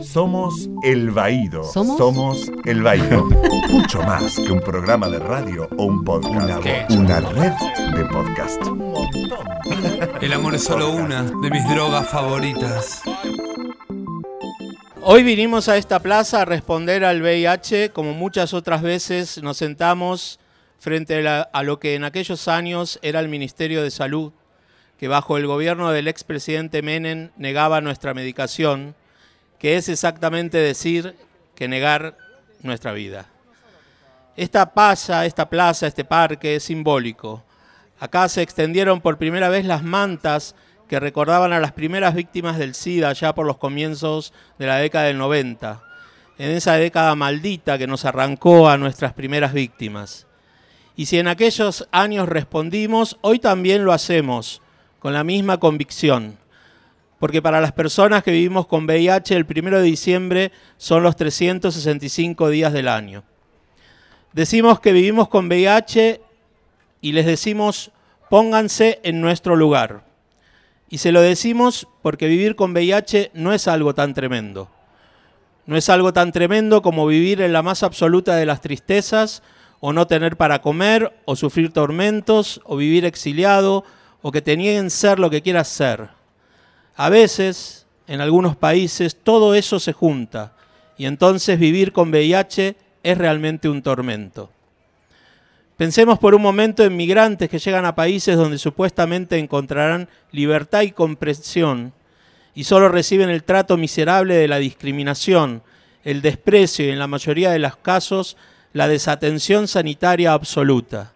[0.00, 1.64] Somos El Baído.
[1.64, 2.50] ¿Somos?
[2.64, 3.24] El Baído.
[3.70, 6.90] Mucho más que un programa de radio o un podcast.
[6.90, 7.52] Una, red
[7.94, 8.62] de podcast.
[10.22, 13.02] El amor es solo una de mis drogas favoritas.
[15.02, 20.38] Hoy vinimos a esta plaza a responder al VIH, como muchas otras veces nos sentamos
[20.78, 24.32] frente a, la- a lo que en aquellos años era el Ministerio de Salud,
[24.98, 28.94] que bajo el gobierno del expresidente Menem negaba nuestra medicación,
[29.62, 31.14] que es exactamente decir
[31.54, 32.18] que negar
[32.62, 33.26] nuestra vida.
[34.36, 37.44] Esta plaza, esta plaza, este parque es simbólico.
[38.00, 40.56] Acá se extendieron por primera vez las mantas
[40.88, 45.04] que recordaban a las primeras víctimas del SIDA ya por los comienzos de la década
[45.04, 45.80] del 90,
[46.38, 50.26] en esa década maldita que nos arrancó a nuestras primeras víctimas.
[50.96, 54.60] Y si en aquellos años respondimos, hoy también lo hacemos
[54.98, 56.41] con la misma convicción.
[57.22, 62.48] Porque para las personas que vivimos con VIH, el primero de diciembre son los 365
[62.48, 63.22] días del año.
[64.32, 66.20] Decimos que vivimos con VIH
[67.00, 67.92] y les decimos,
[68.28, 70.04] pónganse en nuestro lugar.
[70.88, 74.68] Y se lo decimos porque vivir con VIH no es algo tan tremendo.
[75.64, 79.44] No es algo tan tremendo como vivir en la más absoluta de las tristezas,
[79.78, 83.84] o no tener para comer, o sufrir tormentos, o vivir exiliado,
[84.22, 86.20] o que te nieguen ser lo que quieras ser.
[86.96, 90.52] A veces, en algunos países, todo eso se junta,
[90.98, 94.50] y entonces vivir con VIH es realmente un tormento.
[95.76, 100.92] Pensemos por un momento en migrantes que llegan a países donde supuestamente encontrarán libertad y
[100.92, 101.92] comprensión
[102.54, 105.62] y solo reciben el trato miserable de la discriminación,
[106.04, 108.36] el desprecio y en la mayoría de los casos
[108.72, 111.14] la desatención sanitaria absoluta.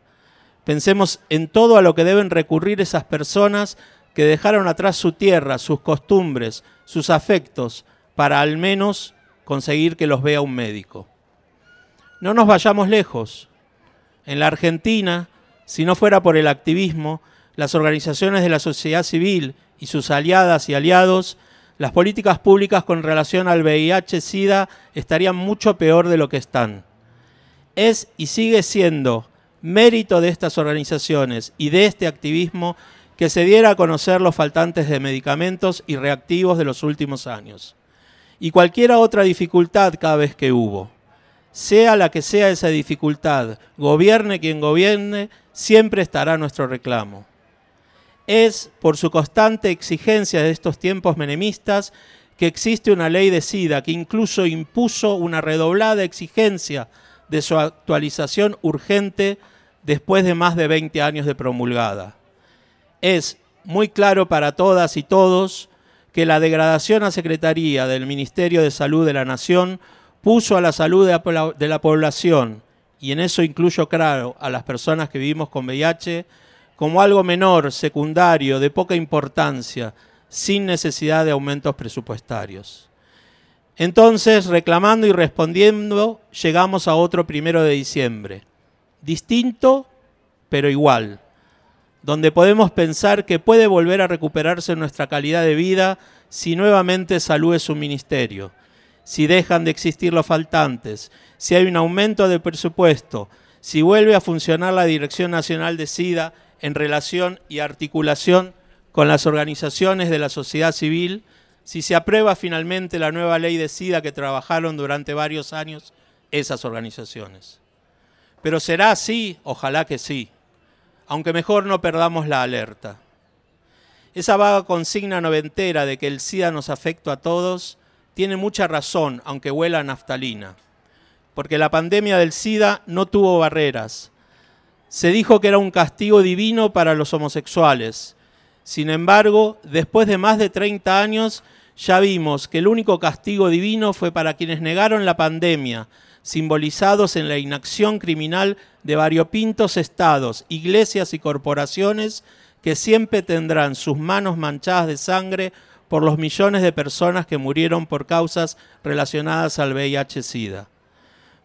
[0.64, 3.78] Pensemos en todo a lo que deben recurrir esas personas
[4.16, 9.14] que dejaron atrás su tierra, sus costumbres, sus afectos, para al menos
[9.44, 11.06] conseguir que los vea un médico.
[12.22, 13.50] No nos vayamos lejos.
[14.24, 15.28] En la Argentina,
[15.66, 17.20] si no fuera por el activismo,
[17.56, 21.36] las organizaciones de la sociedad civil y sus aliadas y aliados,
[21.76, 26.86] las políticas públicas con relación al VIH-Sida estarían mucho peor de lo que están.
[27.74, 29.28] Es y sigue siendo
[29.60, 32.78] mérito de estas organizaciones y de este activismo
[33.16, 37.76] que se diera a conocer los faltantes de medicamentos y reactivos de los últimos años.
[38.38, 40.90] Y cualquier otra dificultad cada vez que hubo
[41.56, 47.24] sea la que sea esa dificultad, gobierne quien gobierne, siempre estará nuestro reclamo.
[48.26, 51.94] Es por su constante exigencia de estos tiempos menemistas
[52.36, 56.88] que existe una ley de SIDA que incluso impuso una redoblada exigencia
[57.30, 59.38] de su actualización urgente
[59.82, 62.16] después de más de 20 años de promulgada.
[63.06, 65.68] Es muy claro para todas y todos
[66.10, 69.78] que la degradación a Secretaría del Ministerio de Salud de la Nación
[70.22, 72.64] puso a la salud de la, población,
[72.98, 76.26] y en eso incluyo, claro, a las personas que vivimos con VIH,
[76.74, 79.94] como algo menor, secundario, de poca importancia,
[80.28, 82.88] sin necesidad de aumentos presupuestarios.
[83.76, 88.42] Entonces, reclamando y respondiendo, llegamos a otro primero de diciembre,
[89.00, 89.86] distinto,
[90.48, 91.20] pero igual,
[92.06, 95.98] donde podemos pensar que puede volver a recuperarse nuestra calidad de vida
[96.30, 98.52] si nuevamente salud es un ministerio
[99.06, 103.28] si dejan de existir los faltantes, si hay un aumento de presupuesto,
[103.60, 108.52] si vuelve a funcionar la Dirección Nacional de SIDA en relación y articulación
[108.90, 111.22] con las organizaciones de la sociedad civil,
[111.62, 115.92] si se aprueba finalmente la nueva ley de SIDA que trabajaron durante varios años
[116.32, 117.60] esas organizaciones.
[118.42, 120.30] Pero será así, ojalá que sí,
[121.08, 122.98] aunque mejor no perdamos la alerta.
[124.14, 127.78] Esa vaga consigna noventera de que el SIDA nos afecta a todos
[128.14, 130.56] tiene mucha razón, aunque huela a naftalina,
[131.34, 134.10] porque la pandemia del SIDA no tuvo barreras.
[134.88, 138.16] Se dijo que era un castigo divino para los homosexuales.
[138.64, 141.44] Sin embargo, después de más de 30 años,
[141.76, 145.88] ya vimos que el único castigo divino fue para quienes negaron la pandemia,
[146.26, 152.24] simbolizados en la inacción criminal de variopintos estados, iglesias y corporaciones
[152.62, 155.52] que siempre tendrán sus manos manchadas de sangre
[155.86, 160.68] por los millones de personas que murieron por causas relacionadas al VIH-Sida.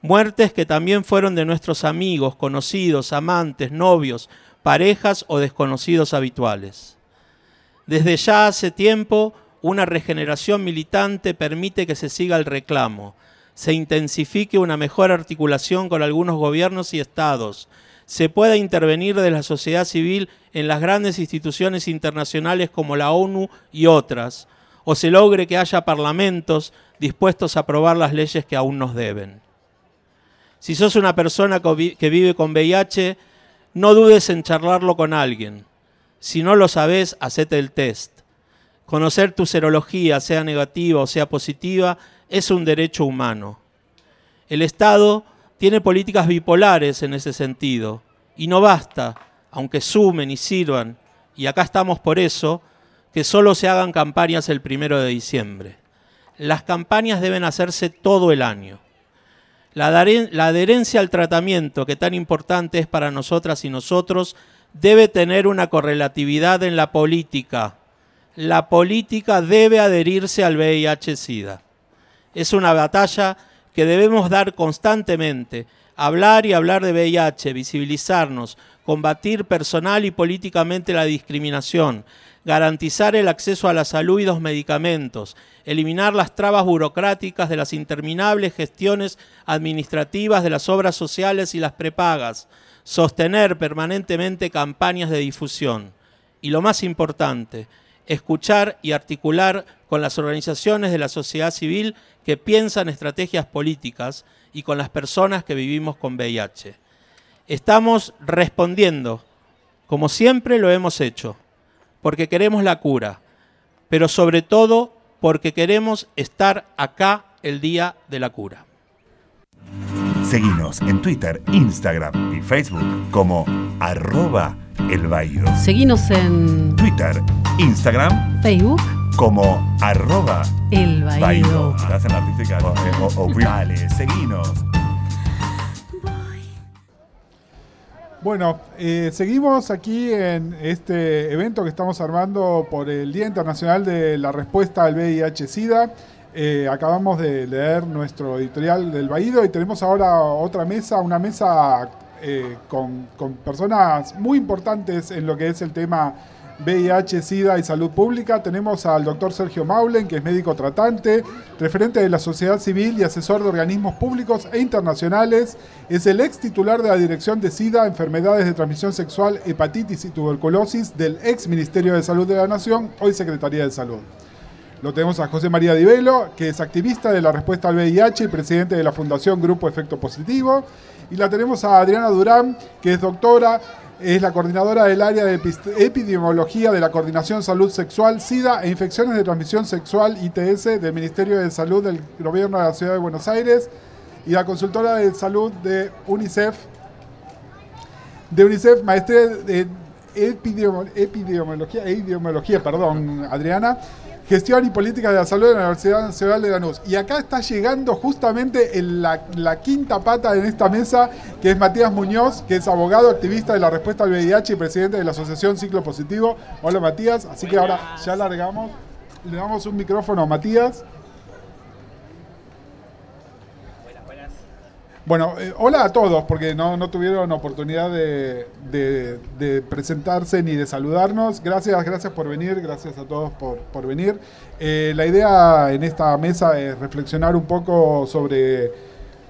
[0.01, 4.31] Muertes que también fueron de nuestros amigos, conocidos, amantes, novios,
[4.63, 6.97] parejas o desconocidos habituales.
[7.85, 13.15] Desde ya hace tiempo, una regeneración militante permite que se siga el reclamo,
[13.61, 17.67] se intensifique una mejor articulación con algunos gobiernos y estados,
[18.07, 23.49] se pueda intervenir de la sociedad civil en las grandes instituciones internacionales como la ONU
[23.71, 24.47] y otras,
[24.83, 29.41] o se logre que haya parlamentos dispuestos a aprobar las leyes que aún nos deben.
[30.57, 33.15] Si sos una persona que vive con VIH,
[33.75, 35.65] no dudes en charlarlo con alguien.
[36.19, 38.21] Si no lo sabes, hacete el test.
[38.87, 41.99] Conocer tu serología, sea negativa o sea positiva,
[42.31, 43.59] es un derecho humano.
[44.49, 45.25] El Estado
[45.57, 48.01] tiene políticas bipolares en ese sentido,
[48.35, 49.15] y no basta,
[49.51, 50.97] aunque sumen y sirvan,
[51.35, 52.61] y acá estamos por eso,
[53.13, 55.75] que solo se hagan campañas el primero de diciembre.
[56.37, 58.79] Las campañas deben hacerse todo el año.
[59.73, 64.35] La, adherencia al tratamiento, que tan importante es para nosotras y nosotros,
[64.73, 67.75] debe tener una correlatividad en la política.
[68.35, 71.61] La política debe adherirse al VIH-Sida.
[72.33, 73.37] Es una batalla
[73.73, 75.67] que debemos dar constantemente.
[75.95, 82.05] Hablar y hablar de VIH, visibilizarnos, combatir personal y políticamente la discriminación,
[82.43, 85.35] garantizar el acceso a la salud y los medicamentos,
[85.65, 91.73] eliminar las trabas burocráticas de las interminables gestiones administrativas de las obras sociales y las
[91.73, 92.47] prepagas,
[92.83, 95.93] sostener permanentemente campañas de difusión
[96.41, 97.67] y lo más importante,
[98.07, 101.95] escuchar y articular con las organizaciones de la sociedad civil
[102.25, 106.75] que piensan estrategias políticas y con las personas que vivimos con VIH.
[107.47, 109.23] Estamos respondiendo,
[109.87, 111.35] como siempre lo hemos hecho,
[112.01, 113.21] porque queremos la cura,
[113.89, 118.65] pero sobre todo porque queremos estar acá el día de la cura.
[120.31, 123.43] Seguinos en Twitter, Instagram y Facebook como
[123.81, 124.55] arroba
[124.89, 125.05] el
[125.57, 127.21] Seguinos en Twitter,
[127.57, 128.81] Instagram, Facebook
[129.17, 131.75] como arroba el baído.
[131.75, 132.59] artística
[133.17, 133.27] o,
[133.89, 134.53] seguinos.
[138.21, 144.17] Bueno, eh, seguimos aquí en este evento que estamos armando por el Día Internacional de
[144.17, 145.91] la Respuesta al VIH-Sida.
[146.33, 151.89] Eh, acabamos de leer nuestro editorial del Baído y tenemos ahora otra mesa, una mesa
[152.21, 153.07] eh, con,
[153.43, 156.13] personas muy importantes en lo que es el tema
[156.65, 158.41] VIH, SIDA y Salud Pública.
[158.41, 161.21] Tenemos al doctor Sergio Maulen, que es médico tratante,
[161.59, 165.57] referente de la sociedad civil y asesor de organismos públicos e internacionales.
[165.89, 170.11] Es el ex titular de la Dirección de SIDA, Enfermedades de Transmisión Sexual, Hepatitis y
[170.11, 173.99] Tuberculosis del ex Ministerio de Salud de la Nación, hoy Secretaría de Salud.
[174.81, 178.27] Lo tenemos a José María Divelo, que es activista de la respuesta al VIH y
[178.27, 180.63] presidente de la Fundación Grupo Efecto Positivo.
[181.11, 183.61] Y la tenemos a Adriana Durán, que es doctora
[183.99, 185.39] es la coordinadora del área de
[185.77, 191.37] epidemiología de la Coordinación Salud Sexual, SIDA e Infecciones de Transmisión Sexual, ITS, del Ministerio
[191.37, 193.69] de Salud del Gobierno de la Ciudad de Buenos Aires,
[194.25, 196.55] y la consultora de salud de UNICEF,
[198.31, 199.67] de UNICEF, maestría de
[200.15, 203.77] epidemiología, epidemiología, perdón, Adriana,
[204.27, 206.81] Gestión y Política de la Salud de la Universidad Nacional de Lanús.
[206.87, 211.09] Y acá está llegando justamente la, quinta pata en esta mesa,
[211.41, 214.97] que es Matías Muñoz, que es abogado, activista de la respuesta al VIH y presidente
[214.97, 216.37] de la Asociación Ciclo Positivo.
[216.61, 218.71] Hola Matías, así que ahora ya largamos.
[219.29, 220.83] Le damos un micrófono a Matías.
[225.11, 231.43] Bueno, eh, hola a todos, porque no, tuvieron oportunidad de, presentarse ni de saludarnos.
[231.43, 234.17] Gracias, gracias por venir, gracias a todos por, venir.
[234.57, 238.71] Eh, la idea en esta mesa es reflexionar un poco sobre,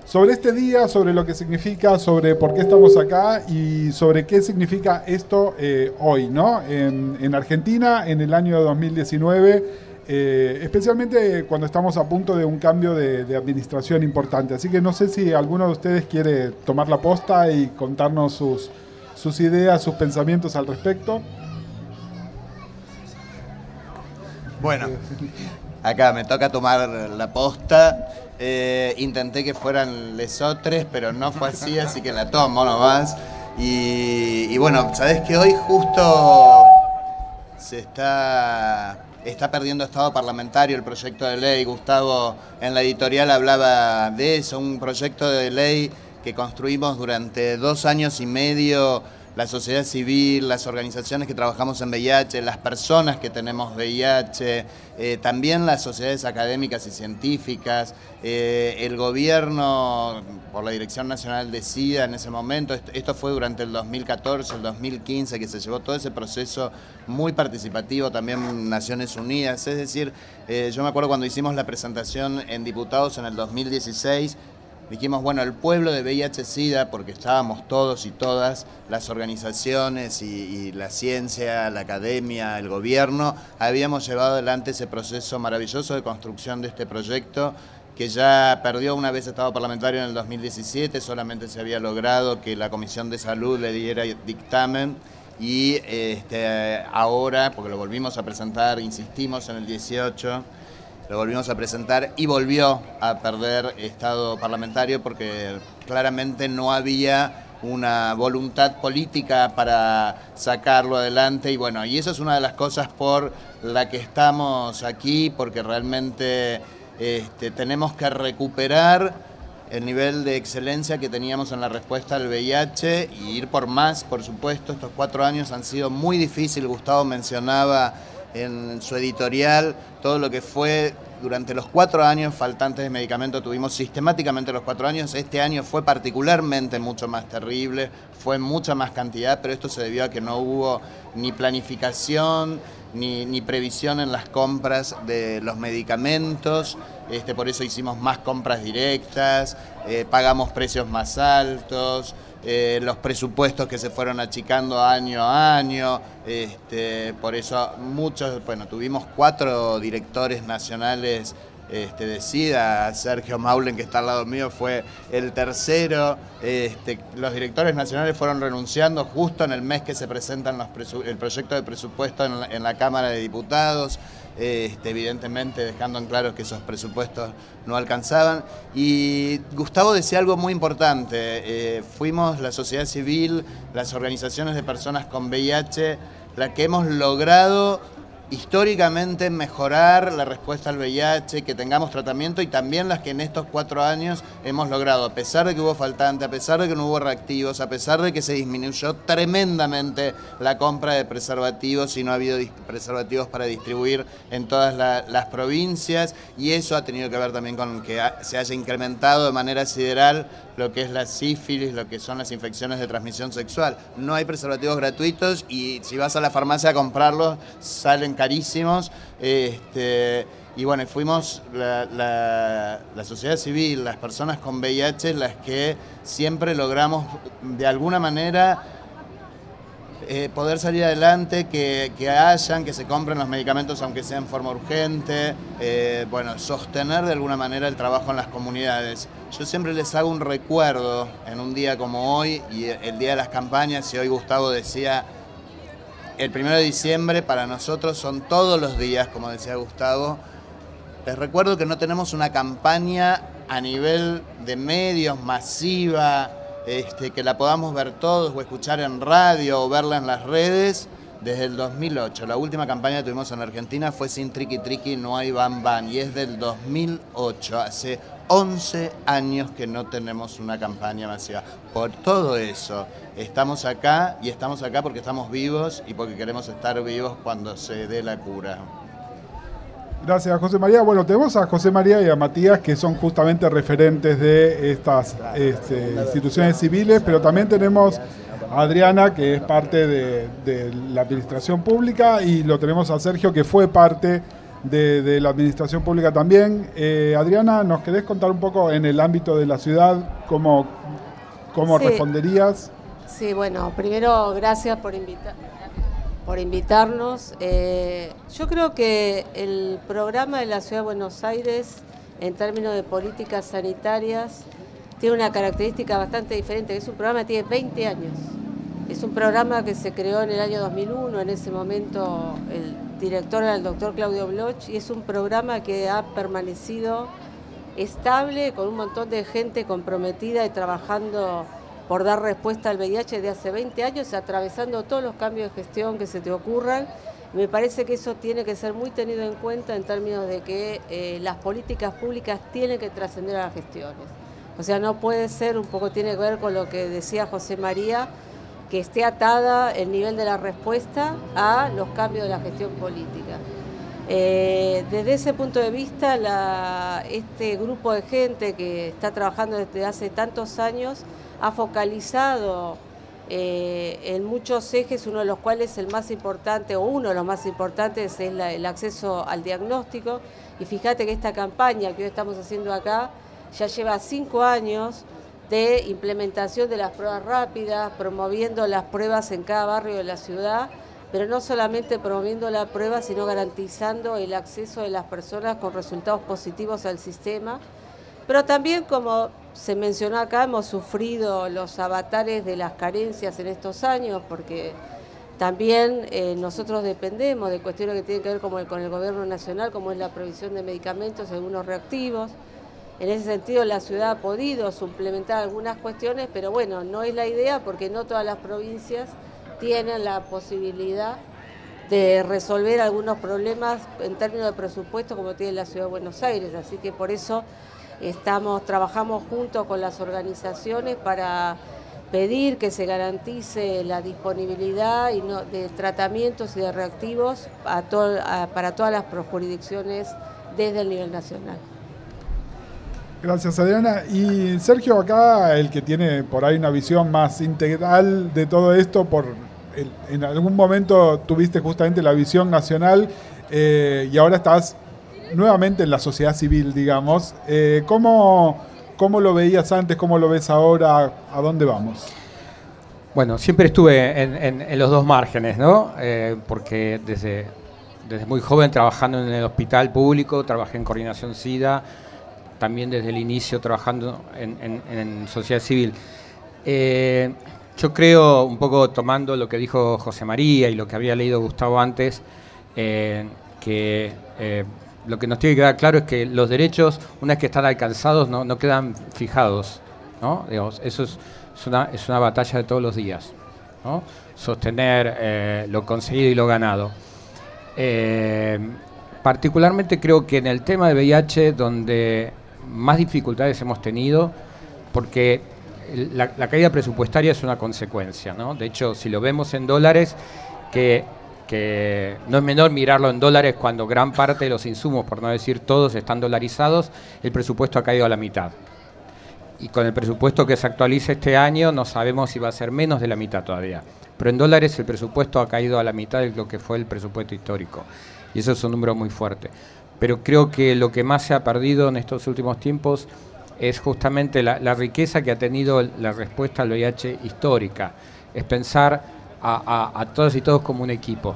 [0.05, 4.43] sobre este día, sobre lo que significa, sobre por qué estamos acá y sobre qué
[4.43, 6.61] significa esto eh, hoy, ¿no?
[6.61, 12.57] En, en Argentina, en el año 2019 eh, especialmente cuando estamos a punto de un
[12.57, 14.55] cambio de, administración importante.
[14.55, 18.69] Así que no sé si alguno de ustedes quiere tomar la posta y contarnos sus,
[19.15, 21.21] sus ideas, sus pensamientos al respecto.
[24.61, 24.87] Bueno,
[25.83, 28.07] acá me toca tomar la posta.
[28.39, 33.15] Eh, intenté que fueran lesotres, pero no fue así, así que la tomo nomás.
[33.57, 36.63] Y, y bueno, sabes que hoy justo
[37.59, 41.63] se está está perdiendo estado parlamentario el proyecto de ley.
[41.63, 45.91] Gustavo en la editorial hablaba de eso, un proyecto de ley
[46.23, 49.03] que construimos durante dos años y medio
[49.35, 54.65] la sociedad civil, las organizaciones que trabajamos en VIH, las personas que tenemos VIH,
[54.97, 60.21] eh, también las sociedades académicas y científicas, eh, el gobierno
[60.51, 64.61] por la Dirección Nacional de SIDA en ese momento, esto, fue durante el 2014, el
[64.63, 66.71] 2015, que se llevó todo ese proceso
[67.07, 70.11] muy participativo, también Naciones Unidas, es decir,
[70.49, 74.37] eh, yo me acuerdo cuando hicimos la presentación en diputados en el 2016,
[74.91, 80.89] dijimos, bueno, el pueblo de VIH-Sida, porque estábamos todos y todas, las organizaciones y, la
[80.89, 86.85] ciencia, la academia, el gobierno, habíamos llevado adelante ese proceso maravilloso de construcción de este
[86.85, 87.53] proyecto
[87.95, 92.57] que ya perdió una vez estado parlamentario en el 2017, solamente se había logrado que
[92.57, 94.97] la Comisión de Salud le diera dictamen
[95.39, 100.43] y este, ahora, porque lo volvimos a presentar, insistimos en el 18,
[101.09, 108.13] lo volvimos a presentar y volvió a perder estado parlamentario porque claramente no había una
[108.15, 113.33] voluntad política para sacarlo adelante y bueno, y eso es una de las cosas por
[113.61, 116.61] la que estamos aquí, porque realmente
[116.99, 119.13] este, tenemos que recuperar
[119.69, 124.03] el nivel de excelencia que teníamos en la respuesta al VIH y ir por más,
[124.03, 124.73] por supuesto.
[124.73, 126.67] Estos cuatro años han sido muy difíciles.
[126.67, 127.93] Gustavo mencionaba
[128.33, 133.73] en su editorial todo lo que fue durante los cuatro años faltantes de medicamento tuvimos
[133.73, 135.13] sistemáticamente los cuatro años.
[135.13, 140.03] Este año fue particularmente mucho más terrible, fue mucha más cantidad, pero esto se debió
[140.03, 140.81] a que no hubo
[141.15, 142.59] ni planificación,
[142.93, 146.77] ni, ni previsión en las compras de los medicamentos.
[147.11, 149.57] Este, por eso hicimos más compras directas,
[149.87, 152.15] eh, pagamos precios más altos.
[152.43, 158.67] Eh, los presupuestos que se fueron achicando año a año, este, por eso muchos, bueno,
[158.67, 161.35] tuvimos cuatro directores nacionales
[161.71, 166.17] este, de SIDA, Sergio Maulen, que está al lado mío, fue el tercero.
[166.41, 170.67] Este, los directores nacionales fueron renunciando justo en el mes que se presentan los
[171.05, 173.99] el proyecto de presupuesto en la, en la Cámara de Diputados.
[174.37, 177.31] Este, evidentemente dejando en claro que esos presupuestos
[177.65, 178.43] no alcanzaban.
[178.73, 185.05] Y Gustavo decía algo muy importante, eh, fuimos la sociedad civil, las organizaciones de personas
[185.05, 185.97] con VIH,
[186.37, 187.81] la que hemos logrado
[188.31, 193.45] históricamente mejorar la respuesta al VIH, que tengamos tratamiento y también las que en estos
[193.51, 196.87] cuatro años hemos logrado, a pesar de que hubo faltante, a pesar de que no
[196.87, 202.11] hubo reactivos, a pesar de que se disminuyó tremendamente la compra de preservativos y no
[202.11, 207.17] ha habido preservativos para distribuir en todas la, las provincias y eso ha tenido que
[207.17, 210.27] ver también con que se haya incrementado de manera sideral
[210.61, 213.77] lo que es la sífilis, lo que son las infecciones de transmisión sexual.
[213.97, 218.91] No hay preservativos gratuitos y si vas a la farmacia a comprarlos salen carísimos.
[219.19, 225.77] Este, y bueno, fuimos la, la, la, sociedad civil, las personas con VIH, las que
[226.03, 227.07] siempre logramos
[227.41, 228.61] de alguna manera
[230.07, 234.27] eh, poder salir adelante, que, que, hayan, que se compren los medicamentos aunque sea en
[234.27, 239.07] forma urgente, eh, bueno, sostener de alguna manera el trabajo en las comunidades.
[239.37, 243.15] Yo siempre les hago un recuerdo en un día como hoy y el día de
[243.15, 245.05] las campañas, y hoy Gustavo decía,
[246.17, 250.17] el primero de diciembre para nosotros son todos los días, como decía Gustavo.
[251.05, 256.29] Les recuerdo que no tenemos una campaña a nivel de medios masiva,
[256.65, 260.87] este, que la podamos ver todos o escuchar en radio o verla en las redes
[261.21, 262.25] desde el 2008.
[262.25, 265.89] La última campaña que tuvimos en Argentina fue Sin Triqui Triqui No hay Ban Ban
[265.89, 267.59] y es del 2008.
[267.59, 271.43] Hace 11 años que no tenemos una campaña masiva.
[271.73, 276.81] Por todo eso, estamos acá y estamos acá porque estamos vivos y porque queremos estar
[276.83, 278.80] vivos cuando se dé la cura.
[280.05, 280.81] Gracias, José María.
[280.81, 285.95] Bueno, tenemos a José María y a Matías, que son justamente referentes de estas este,
[286.03, 287.99] instituciones civiles, pero también tenemos
[288.51, 293.31] a Adriana, que es parte de, de, la administración pública, y lo tenemos a Sergio,
[293.31, 294.23] que fue parte
[294.63, 296.71] de, de la administración pública también.
[296.75, 300.65] Eh, Adriana, ¿nos querés contar un poco en el ámbito de la ciudad cómo,
[301.53, 301.85] cómo sí.
[301.85, 302.71] responderías?
[303.05, 305.60] Sí, bueno, primero gracias por invitarme
[306.25, 307.33] por invitarnos.
[307.39, 311.77] Eh, yo creo que el programa de la Ciudad de Buenos Aires,
[312.19, 314.43] en términos de políticas sanitarias,
[314.99, 316.77] tiene una característica bastante diferente.
[316.77, 318.17] Es un programa que tiene 20 años.
[318.87, 321.21] Es un programa que se creó en el año 2001.
[321.21, 325.89] En ese momento el director era el doctor Claudio Bloch y es un programa que
[325.89, 327.07] ha permanecido
[327.77, 331.45] estable con un montón de gente comprometida y trabajando
[331.91, 335.97] por dar respuesta al VIH de hace 20 años, atravesando todos los cambios de gestión
[335.97, 336.87] que se te ocurran.
[337.33, 340.79] Me parece que eso tiene que ser muy tenido en cuenta en términos de que
[340.89, 344.07] eh, las políticas públicas tienen que trascender a las gestiones.
[344.57, 347.57] O sea, no puede ser, un poco tiene que ver con lo que decía José
[347.57, 348.07] María,
[348.69, 353.37] que esté atada el nivel de la respuesta a los cambios de la gestión política.
[354.07, 359.85] Eh, desde ese punto de vista, la, este grupo de gente que está trabajando desde
[359.85, 361.03] hace tantos años
[361.41, 362.77] ha focalizado
[363.29, 367.25] eh, en muchos ejes, uno de los cuales el más importante, o uno de los
[367.25, 370.21] más importantes, es el acceso al diagnóstico.
[370.59, 373.09] Y fíjate que esta campaña que hoy estamos haciendo acá
[373.57, 375.03] ya lleva cinco años
[375.49, 380.69] de implementación de las pruebas rápidas, promoviendo las pruebas en cada barrio de la ciudad,
[381.11, 386.21] pero no solamente promoviendo la prueba, sino garantizando el acceso de las personas con resultados
[386.21, 387.59] positivos al sistema.
[388.27, 393.83] Pero también, como se mencionó acá, hemos sufrido los avatares de las carencias en estos
[393.83, 394.71] años, porque
[395.37, 399.25] también eh, nosotros dependemos de cuestiones que tienen que ver con el, con el gobierno
[399.25, 402.31] nacional, como es la provisión de medicamentos algunos reactivos.
[402.99, 407.25] En ese sentido, la ciudad ha podido suplementar algunas cuestiones, pero bueno, no es la
[407.25, 409.09] idea porque no todas las provincias
[409.59, 411.17] tienen la posibilidad
[411.89, 416.53] de resolver algunos problemas en términos de presupuesto como tiene la ciudad de Buenos Aires.
[416.55, 417.43] Así que por eso
[418.01, 421.57] estamos, trabajamos junto con las organizaciones para
[422.11, 425.11] pedir que se garantice la disponibilidad
[425.51, 430.09] de tratamientos y de reactivos para todas las jurisdicciones
[430.57, 431.57] desde el nivel nacional.
[433.23, 434.03] Gracias, Adriana.
[434.11, 439.05] Y Sergio, acá el que tiene por ahí una visión más integral de todo esto,
[439.05, 439.25] por
[440.09, 443.07] en algún momento tuviste justamente la visión nacional
[443.49, 444.75] eh, y ahora estás
[445.35, 447.33] nuevamente en la sociedad civil, digamos.
[447.47, 448.59] Eh, ¿cómo,
[448.97, 449.97] ¿Cómo lo veías antes?
[449.97, 451.11] ¿Cómo lo ves ahora?
[451.31, 452.07] ¿A dónde vamos?
[453.13, 455.93] Bueno, siempre estuve en, los dos márgenes, ¿no?
[455.99, 457.45] Eh, porque desde,
[458.07, 461.83] desde muy joven trabajando en el hospital público, trabajé en coordinación SIDA,
[462.57, 465.93] también desde el inicio trabajando en, sociedad civil.
[466.63, 467.33] Eh,
[467.77, 471.41] yo creo, un poco tomando lo que dijo José María y lo que había leído
[471.41, 472.21] Gustavo antes,
[472.75, 474.13] que
[475.07, 477.65] lo que nos tiene que quedar claro es que los derechos, una vez que están
[477.65, 479.81] alcanzados, no, quedan fijados.
[480.21, 480.45] ¿no?
[480.83, 481.17] eso es,
[481.65, 483.33] una, es una batalla de todos los días.
[484.35, 486.91] Sostener lo conseguido y lo ganado.
[489.23, 492.31] particularmente creo que en el tema de VIH, donde
[492.67, 494.31] más dificultades hemos tenido
[494.91, 495.41] porque
[496.13, 498.33] la, caída presupuestaria es una consecuencia.
[498.33, 498.55] ¿no?
[498.55, 500.15] De hecho, si lo vemos en dólares,
[500.71, 501.03] que,
[501.51, 505.27] que, no es menor mirarlo en dólares cuando gran parte de los insumos, por no
[505.27, 506.91] decir todos, están dolarizados,
[507.21, 508.51] el presupuesto ha caído a la mitad.
[509.59, 512.71] Y con el presupuesto que se actualiza este año no sabemos si va a ser
[512.71, 513.83] menos de la mitad todavía.
[514.17, 516.85] Pero en dólares el presupuesto ha caído a la mitad de lo que fue el
[516.85, 517.83] presupuesto histórico.
[518.33, 519.49] Y eso es un número muy fuerte
[520.01, 523.07] pero creo que lo que más se ha perdido en estos últimos tiempos
[523.59, 527.91] es justamente la, riqueza que ha tenido la respuesta al VIH histórica.
[528.33, 529.03] Es pensar
[529.41, 531.35] a, todos y todos como un equipo.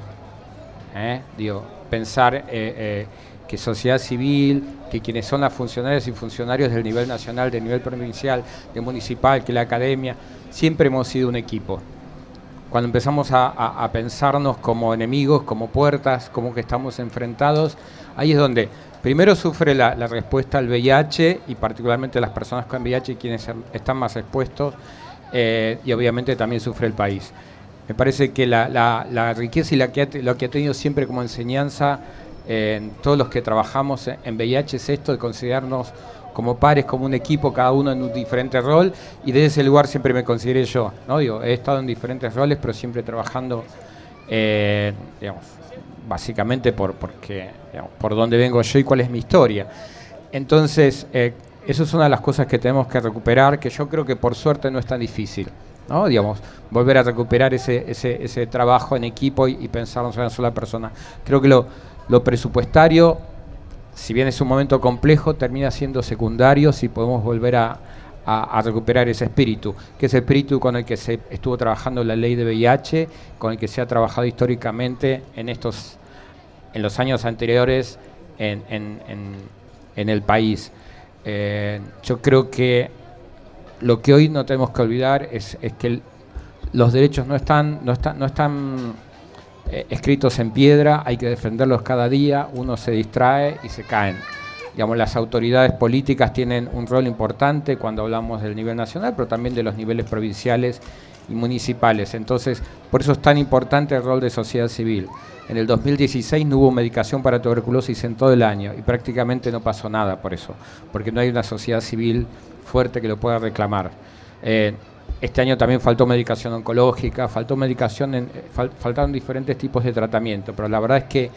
[0.94, 1.22] ¿eh?
[1.36, 3.06] Digo, pensar eh, eh,
[3.48, 7.80] que sociedad civil, que quienes son las funcionarias y funcionarios del nivel nacional, del nivel
[7.80, 8.42] provincial,
[8.72, 10.16] del municipal, que la academia,
[10.50, 11.80] siempre hemos sido un equipo.
[12.70, 17.76] Cuando empezamos a, a pensarnos como enemigos, como puertas, como que estamos enfrentados,
[18.16, 18.68] Ahí es donde
[19.02, 24.16] primero sufre la, respuesta al VIH y particularmente las personas con VIH quienes están más
[24.16, 24.74] expuestos
[25.32, 27.32] eh, y obviamente también sufre el país.
[27.88, 32.00] Me parece que la, riqueza y que lo que ha tenido siempre como enseñanza
[32.48, 35.92] eh, en todos los que trabajamos en VIH es esto de considerarnos
[36.32, 38.92] como pares, como un equipo, cada uno en un diferente rol,
[39.24, 41.16] y desde ese lugar siempre me consideré yo, ¿no?
[41.16, 43.64] Digo, he estado en diferentes roles, pero siempre trabajando,
[44.28, 45.42] eh, digamos,
[46.06, 47.48] básicamente por, porque,
[47.98, 49.66] por dónde vengo yo y cuál es mi historia.
[50.30, 51.32] Entonces, eh,
[51.66, 54.34] eso es una de las cosas que tenemos que recuperar, que yo creo que por
[54.34, 55.48] suerte no es tan difícil.
[55.88, 56.06] ¿No?
[56.06, 56.38] Digamos,
[56.70, 60.90] volver a recuperar ese, ese, ese trabajo en equipo y, pensarnos en una sola persona.
[61.24, 61.66] Creo que lo,
[62.08, 63.18] lo presupuestario,
[63.94, 67.78] si bien es un momento complejo, termina siendo secundario si podemos volver a,
[68.26, 72.16] a, recuperar ese espíritu, que es el espíritu con el que se estuvo trabajando la
[72.16, 75.96] ley de VIH, con el que se ha trabajado históricamente en estos,
[76.74, 77.98] en los años anteriores
[78.38, 78.62] en,
[79.94, 80.72] el país.
[81.24, 82.90] Eh, yo creo que
[83.80, 86.00] lo que hoy no tenemos que olvidar es, que
[86.72, 87.80] los derechos no están
[89.70, 94.16] eh, escritos en piedra, hay que defenderlos cada día, uno se distrae y se caen
[94.76, 99.54] digamos, las autoridades políticas tienen un rol importante cuando hablamos del nivel nacional, pero también
[99.54, 100.82] de los niveles provinciales
[101.30, 102.12] y municipales.
[102.12, 105.08] Entonces, por eso es tan importante el rol de sociedad civil.
[105.48, 109.60] En el 2016 no hubo medicación para tuberculosis en todo el año y prácticamente no
[109.60, 110.54] pasó nada por eso,
[110.92, 112.26] porque no hay una sociedad civil
[112.66, 113.90] fuerte que lo pueda reclamar.
[114.42, 114.74] Eh,
[115.20, 120.68] este año también faltó medicación oncológica, faltó medicación, en, faltaron diferentes tipos de tratamiento, pero
[120.68, 121.30] la verdad es que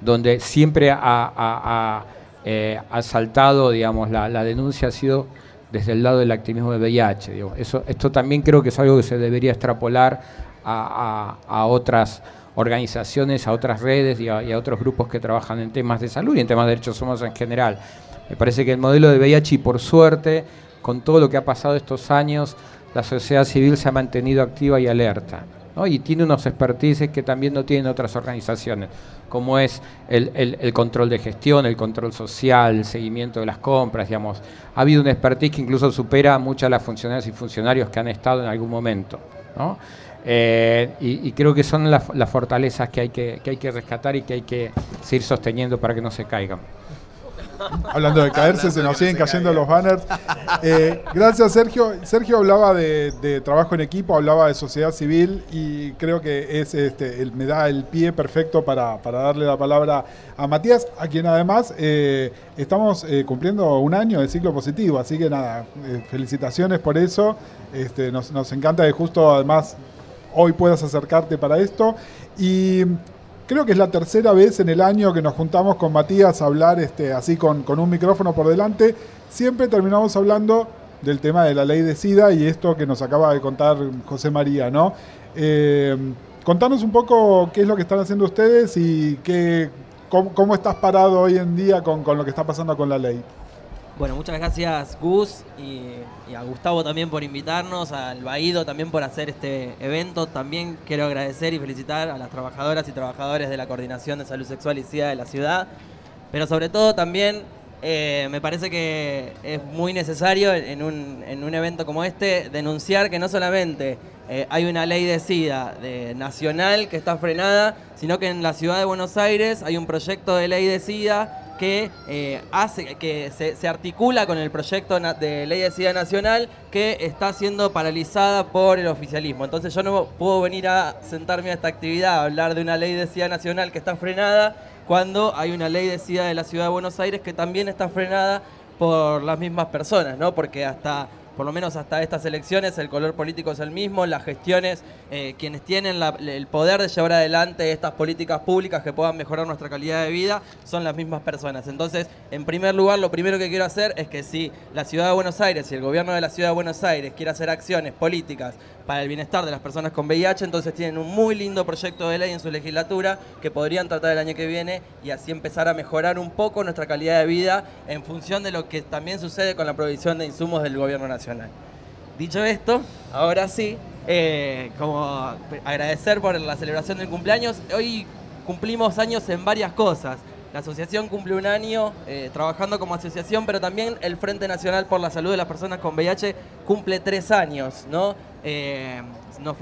[0.00, 2.04] donde siempre ha
[2.46, 5.26] eh, ha saltado, digamos, la, denuncia ha sido
[5.72, 7.42] desde el lado del activismo de VIH.
[7.56, 10.20] Esto también creo que es algo que se debería extrapolar
[10.62, 12.22] a, otras
[12.54, 16.40] organizaciones, a otras redes y a, otros grupos que trabajan en temas de salud y
[16.40, 17.78] en temas de derechos humanos en general.
[18.28, 20.44] Me parece que el modelo de VIH, y por suerte,
[20.84, 22.58] con todo lo que ha pasado estos años,
[22.94, 25.42] la sociedad civil se ha mantenido activa y alerta.
[25.74, 25.86] ¿no?
[25.86, 28.90] Y tiene unos expertices que también no tienen otras organizaciones,
[29.30, 34.42] como es el, control de gestión, el control social, el seguimiento de las compras, digamos.
[34.74, 38.00] Ha habido un expertise que incluso supera a muchas de las funcionarias y funcionarios que
[38.00, 39.18] han estado en algún momento.
[39.56, 39.78] ¿no?
[40.22, 43.70] Eh, y, y creo que son las, las fortalezas que hay que, que hay que
[43.70, 44.70] rescatar y que hay que
[45.00, 46.58] seguir sosteniendo para que no se caigan.
[47.92, 50.02] Hablando de caerse, se nos siguen cayendo los banners.
[50.62, 51.92] Eh, gracias, Sergio.
[52.02, 56.74] Sergio hablaba de, de trabajo en equipo, hablaba de sociedad civil y creo que es
[56.74, 60.04] este, el- me da el pie perfecto para, para darle la palabra
[60.36, 64.98] a Matías, a quien además eh, estamos eh, cumpliendo un año de ciclo positivo.
[64.98, 65.64] Así que nada,
[66.10, 67.36] felicitaciones por eso.
[67.72, 69.76] Este, nos, nos encanta que justo además
[70.34, 71.94] hoy puedas acercarte para esto.
[72.38, 72.84] Y
[73.46, 76.46] creo que es la tercera vez en el año que nos juntamos con Matías a
[76.46, 78.94] hablar este, así con, con un micrófono por delante.
[79.28, 80.68] Siempre terminamos hablando
[81.02, 83.76] del tema de la ley de SIDA y esto que nos acaba de contar
[84.06, 84.94] José María, ¿no?
[85.36, 85.96] Eh,
[86.44, 89.68] contanos un poco qué es lo que están haciendo ustedes y qué,
[90.08, 92.98] cómo, cómo estás parado hoy en día con, con lo que está pasando con la
[92.98, 93.22] ley.
[93.96, 99.30] Bueno, muchas gracias Gus y, a Gustavo también por invitarnos, al Baído también por hacer
[99.30, 100.26] este evento.
[100.26, 104.44] También quiero agradecer y felicitar a las trabajadoras y trabajadores de la Coordinación de Salud
[104.44, 105.68] Sexual y SIDA de la ciudad.
[106.32, 107.42] Pero sobre todo también
[107.82, 113.10] eh, me parece que es muy necesario en un, en un evento como este denunciar
[113.10, 113.96] que no solamente
[114.28, 118.54] eh, hay una ley de SIDA de nacional que está frenada, sino que en la
[118.54, 123.30] ciudad de Buenos Aires hay un proyecto de ley de SIDA que eh, hace que
[123.30, 128.78] se, articula con el proyecto de ley de SIDA nacional que está siendo paralizada por
[128.78, 129.44] el oficialismo.
[129.44, 132.94] Entonces yo no puedo venir a sentarme a esta actividad a hablar de una ley
[132.94, 136.64] de SIDA nacional que está frenada cuando hay una ley de SIDA de la ciudad
[136.64, 138.42] de Buenos Aires que también está frenada
[138.78, 140.34] por las mismas personas, ¿no?
[140.34, 144.24] Porque hasta por lo menos hasta estas elecciones el color político es el mismo, las
[144.24, 149.46] gestiones, eh, quienes tienen el poder de llevar adelante estas políticas públicas que puedan mejorar
[149.46, 151.66] nuestra calidad de vida son las mismas personas.
[151.66, 155.14] Entonces, en primer lugar, lo primero que quiero hacer es que si la ciudad de
[155.14, 158.54] Buenos Aires y el gobierno de la ciudad de Buenos Aires quiere hacer acciones políticas
[158.86, 162.18] para el bienestar de las personas con VIH, entonces tienen un muy lindo proyecto de
[162.18, 165.74] ley en su legislatura que podrían tratar el año que viene y así empezar a
[165.74, 169.66] mejorar un poco nuestra calidad de vida en función de lo que también sucede con
[169.66, 171.23] la provisión de insumos del gobierno nacional.
[172.18, 172.82] Dicho esto,
[173.12, 175.32] ahora sí, eh, como
[175.64, 177.56] agradecer por la celebración del cumpleaños.
[177.74, 178.06] Hoy
[178.46, 180.18] cumplimos años en varias cosas.
[180.52, 185.00] La asociación cumple un año eh, trabajando como asociación, pero también el Frente Nacional por
[185.00, 188.14] la Salud de las Personas con VIH cumple tres años, ¿no?
[188.44, 189.02] Eh,
[189.40, 189.56] nos,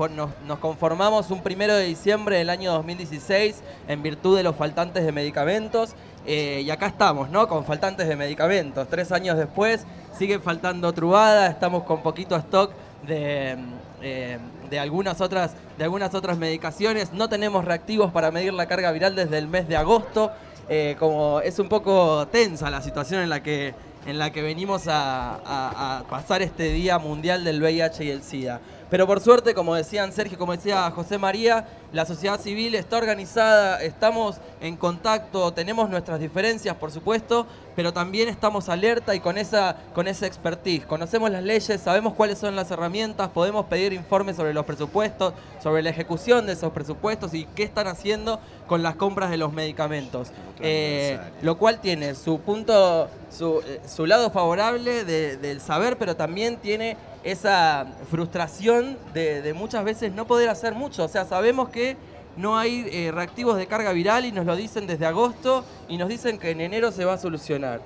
[0.47, 5.13] nos conformamos un primero de diciembre del año 2016 en virtud de los faltantes de
[5.13, 5.95] medicamentos.
[6.27, 7.49] Eh, y acá estamos, ¿no?
[7.49, 8.87] Con faltantes de medicamentos.
[8.89, 9.85] Tres años después
[10.17, 12.73] sigue faltando trubada, estamos con poquito stock
[13.07, 13.57] de,
[14.03, 14.39] eh,
[14.71, 17.13] de, algunas otras, de algunas otras medicaciones.
[17.13, 20.31] No tenemos reactivos para medir la carga viral desde el mes de agosto.
[20.69, 23.75] Eh, como es un poco tensa la situación en la que,
[24.07, 28.61] en la que venimos a, pasar este Día Mundial del VIH y el SIDA.
[28.91, 33.83] Pero por suerte, como decían Sergio, como decía José María, la sociedad civil está organizada,
[33.83, 39.77] estamos en contacto, tenemos nuestras diferencias, por supuesto, pero también estamos alerta y con esa,
[39.95, 40.85] con esa expertise.
[40.87, 45.83] Conocemos las leyes, sabemos cuáles son las herramientas, podemos pedir informes sobre los presupuestos, sobre
[45.83, 50.29] la ejecución de esos presupuestos y qué están haciendo con las compras de los medicamentos.
[50.61, 56.15] Eh, lo cual tiene su punto, su, eh, su lado favorable de- del saber, pero
[56.17, 61.05] también tiene esa frustración de, de muchas veces no poder hacer mucho.
[61.05, 61.97] O sea, sabemos que
[62.37, 66.09] no hay eh, reactivos de carga viral y nos lo dicen desde agosto y nos
[66.09, 67.81] dicen que en enero se va a solucionar.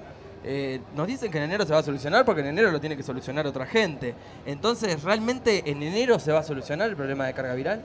[0.45, 2.97] Eh, nos dicen que en enero se va a solucionar porque en enero lo tiene
[2.97, 4.15] que solucionar otra gente.
[4.45, 7.83] Entonces, ¿realmente en enero se va a solucionar el problema de carga viral?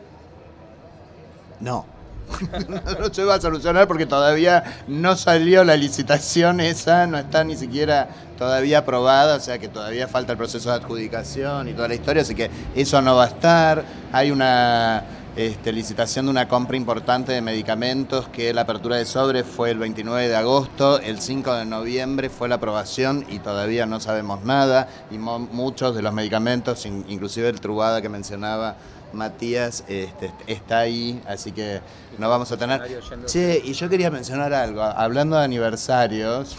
[1.60, 1.86] No.
[3.00, 7.56] no se va a solucionar porque todavía no salió la licitación esa, no está ni
[7.56, 11.96] siquiera todavía aprobada, o sea que todavía falta el proceso de adjudicación y toda la
[11.96, 13.84] historia, así que eso no va a estar.
[14.12, 15.04] Hay una
[15.36, 19.78] este, licitación de una compra importante de medicamentos que la apertura de sobre fue el
[19.80, 24.90] 29 de agosto, el 5 de noviembre fue la aprobación y todavía no sabemos nada
[25.10, 28.76] y muchos de los medicamentos, in- inclusive el trubada que mencionaba
[29.14, 31.82] Matías este, está ahí, así que
[32.18, 32.82] no vamos a tener.
[33.26, 36.56] Che, y yo quería mencionar algo, hablando de aniversarios.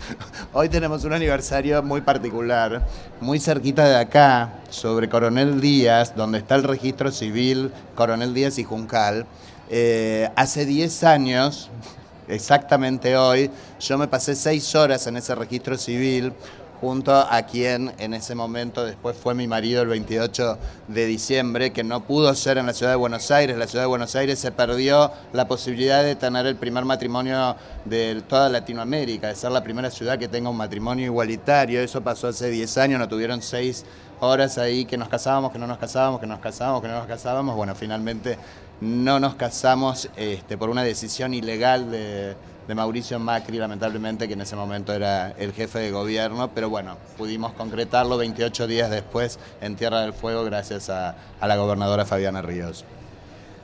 [0.52, 2.86] Hoy tenemos un aniversario muy particular,
[3.20, 8.64] muy cerquita de acá, sobre Coronel Díaz, donde está el registro civil Coronel Díaz y
[8.64, 9.26] Juncal.
[9.68, 11.70] Eh, hace 10 años,
[12.28, 16.32] exactamente hoy, yo me pasé seis horas en ese registro civil
[16.80, 21.84] junto a quien en ese momento después fue mi marido el 28 de diciembre, que
[21.84, 23.58] no pudo ser en la ciudad de Buenos Aires.
[23.58, 28.22] La ciudad de Buenos Aires se perdió la posibilidad de tener el primer matrimonio de
[28.26, 31.80] toda Latinoamérica, de ser la primera ciudad que tenga un matrimonio igualitario.
[31.80, 33.84] Eso pasó hace 10 años, no tuvieron seis
[34.20, 37.06] horas ahí que nos casábamos, que no nos casábamos, que nos casábamos, que no nos
[37.06, 37.56] casábamos.
[37.56, 38.38] Bueno, finalmente
[38.80, 42.36] no nos casamos este, por una decisión ilegal de
[42.70, 46.96] de Mauricio Macri, lamentablemente, que en ese momento era el jefe de gobierno, pero bueno,
[47.18, 52.84] pudimos concretarlo 28 días después en Tierra del Fuego gracias a, la gobernadora Fabiana Ríos.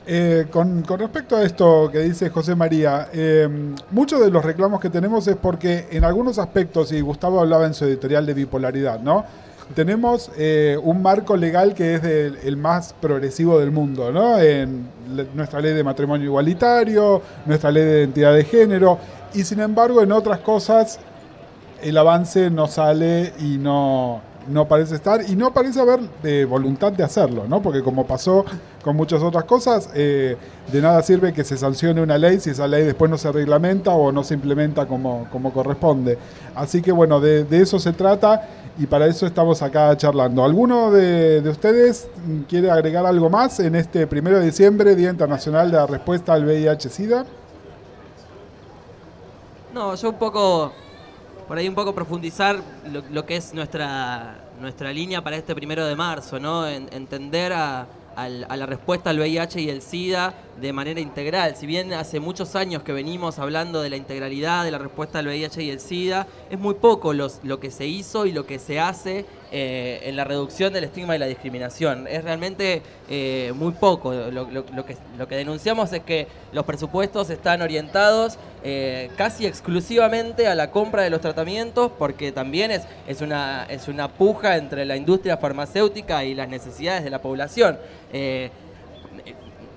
[0.05, 3.47] Eh, con, respecto a esto que dice José María, eh,
[3.91, 7.73] muchos de los reclamos que tenemos es porque en algunos aspectos, y Gustavo hablaba en
[7.73, 9.23] su editorial de bipolaridad, ¿no?
[9.75, 14.39] Tenemos eh, un marco legal que es el más progresivo del mundo, ¿no?
[14.39, 14.87] En
[15.33, 18.97] nuestra ley de matrimonio igualitario, nuestra ley de identidad de género,
[19.33, 20.99] y sin embargo en otras cosas
[21.81, 26.91] el avance no sale y no, no parece estar, y no parece haber de voluntad
[26.91, 27.61] de hacerlo, ¿no?
[27.61, 28.45] Porque como pasó
[28.81, 30.37] con muchas otras cosas, eh,
[30.71, 33.91] de nada sirve que se sancione una ley si esa ley después no se reglamenta
[33.91, 36.17] o no se implementa como, como corresponde.
[36.55, 40.43] Así que bueno, de eso se trata y para eso estamos acá charlando.
[40.43, 42.09] ¿Alguno de, ustedes
[42.47, 46.45] quiere agregar algo más en este primero de diciembre, Día Internacional de la Respuesta al
[46.45, 47.25] VIH-Sida?
[49.73, 50.71] No, yo un poco,
[51.47, 52.57] por ahí un poco profundizar
[53.11, 56.67] lo, que es nuestra, nuestra línea para este primero de marzo, ¿no?
[56.67, 57.87] entender a,
[58.17, 61.55] a la respuesta al VIH y el SIDA de manera integral.
[61.55, 65.27] Si bien hace muchos años que venimos hablando de la integralidad de la respuesta al
[65.27, 68.57] VIH y el SIDA, es muy poco los, lo que se hizo y lo que
[68.57, 72.07] se hace eh, en la reducción del estigma y la discriminación.
[72.07, 74.13] Es realmente eh, muy poco.
[74.13, 74.47] Lo,
[74.85, 80.71] que, lo que denunciamos es que los presupuestos están orientados eh, casi exclusivamente a la
[80.71, 85.37] compra de los tratamientos, porque también es, es, una, es una puja entre la industria
[85.37, 87.77] farmacéutica y las necesidades de la población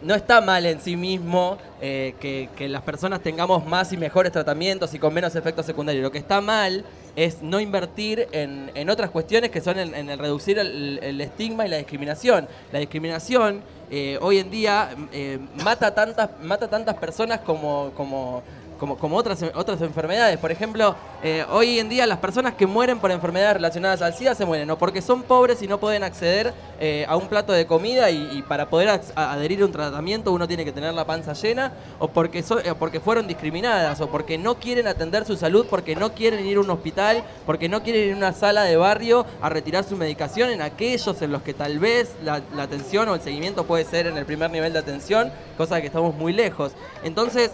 [0.02, 4.94] no está mal en sí mismo eh, que, las personas tengamos más y mejores tratamientos
[4.94, 6.02] y con menos efectos secundarios.
[6.02, 6.84] Lo que está mal
[7.16, 11.76] es no invertir en, otras cuestiones que son en, el reducir el, estigma y la
[11.76, 12.48] discriminación.
[12.72, 18.42] La discriminación eh, hoy en día eh, mata, tantas, mata tantas personas como, como
[18.80, 20.38] como, como otras, otras enfermedades.
[20.38, 24.34] Por ejemplo, eh, hoy en día las personas que mueren por enfermedades relacionadas al SIDA
[24.34, 27.66] se mueren o porque son pobres y no pueden acceder eh, a un plato de
[27.66, 31.72] comida y, para poder adherir a un tratamiento uno tiene que tener la panza llena,
[31.98, 36.14] o porque, eh, porque fueron discriminadas, o porque no quieren atender su salud, porque no
[36.14, 39.50] quieren ir a un hospital, porque no quieren ir a una sala de barrio a
[39.50, 43.64] retirar su medicación en aquellos en los que tal vez la, atención o el seguimiento
[43.64, 46.72] puede ser en el primer nivel de atención, cosa que estamos muy lejos.
[47.02, 47.50] Entonces,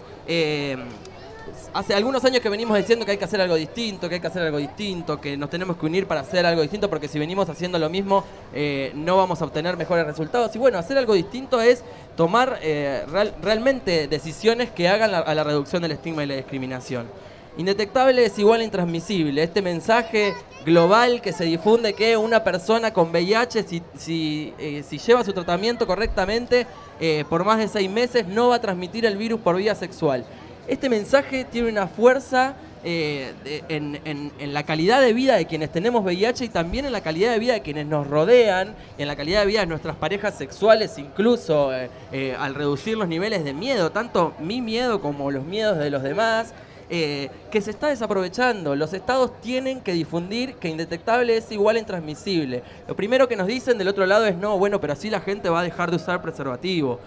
[1.73, 4.27] hace algunos años que venimos diciendo que hay que hacer algo distinto, que hay que
[4.27, 7.49] hacer algo distinto, que nos tenemos que unir para hacer algo distinto, porque si venimos
[7.49, 10.55] haciendo lo mismo eh, no vamos a obtener mejores resultados.
[10.55, 11.83] Y bueno, hacer algo distinto es
[12.15, 13.03] tomar eh,
[13.41, 17.07] realmente decisiones que hagan a la reducción del estigma y la discriminación.
[17.57, 19.41] Indetectable es igual a intransmisible.
[19.41, 24.99] Este mensaje global que se difunde que una persona con VIH, si, si, eh, si
[24.99, 26.67] lleva su tratamiento correctamente
[27.29, 30.25] por más de seis meses, no va a transmitir el virus por vía sexual
[30.67, 33.33] este mensaje tiene una fuerza eh,
[33.67, 37.39] en, la calidad de vida de quienes tenemos VIH y también en la calidad de
[37.39, 40.97] vida de quienes nos rodean, y en la calidad de vida de nuestras parejas sexuales,
[40.97, 45.77] incluso eh, eh, al reducir los niveles de miedo, tanto mi miedo como los miedos
[45.79, 46.53] de los demás.
[46.89, 48.73] que se está desaprovechando.
[48.73, 52.63] Los estados tienen que difundir que indetectable es igual a intransmisible.
[52.87, 55.49] Lo primero que nos dicen del otro lado es no, bueno, pero así la gente
[55.49, 57.01] va a dejar de usar preservativo.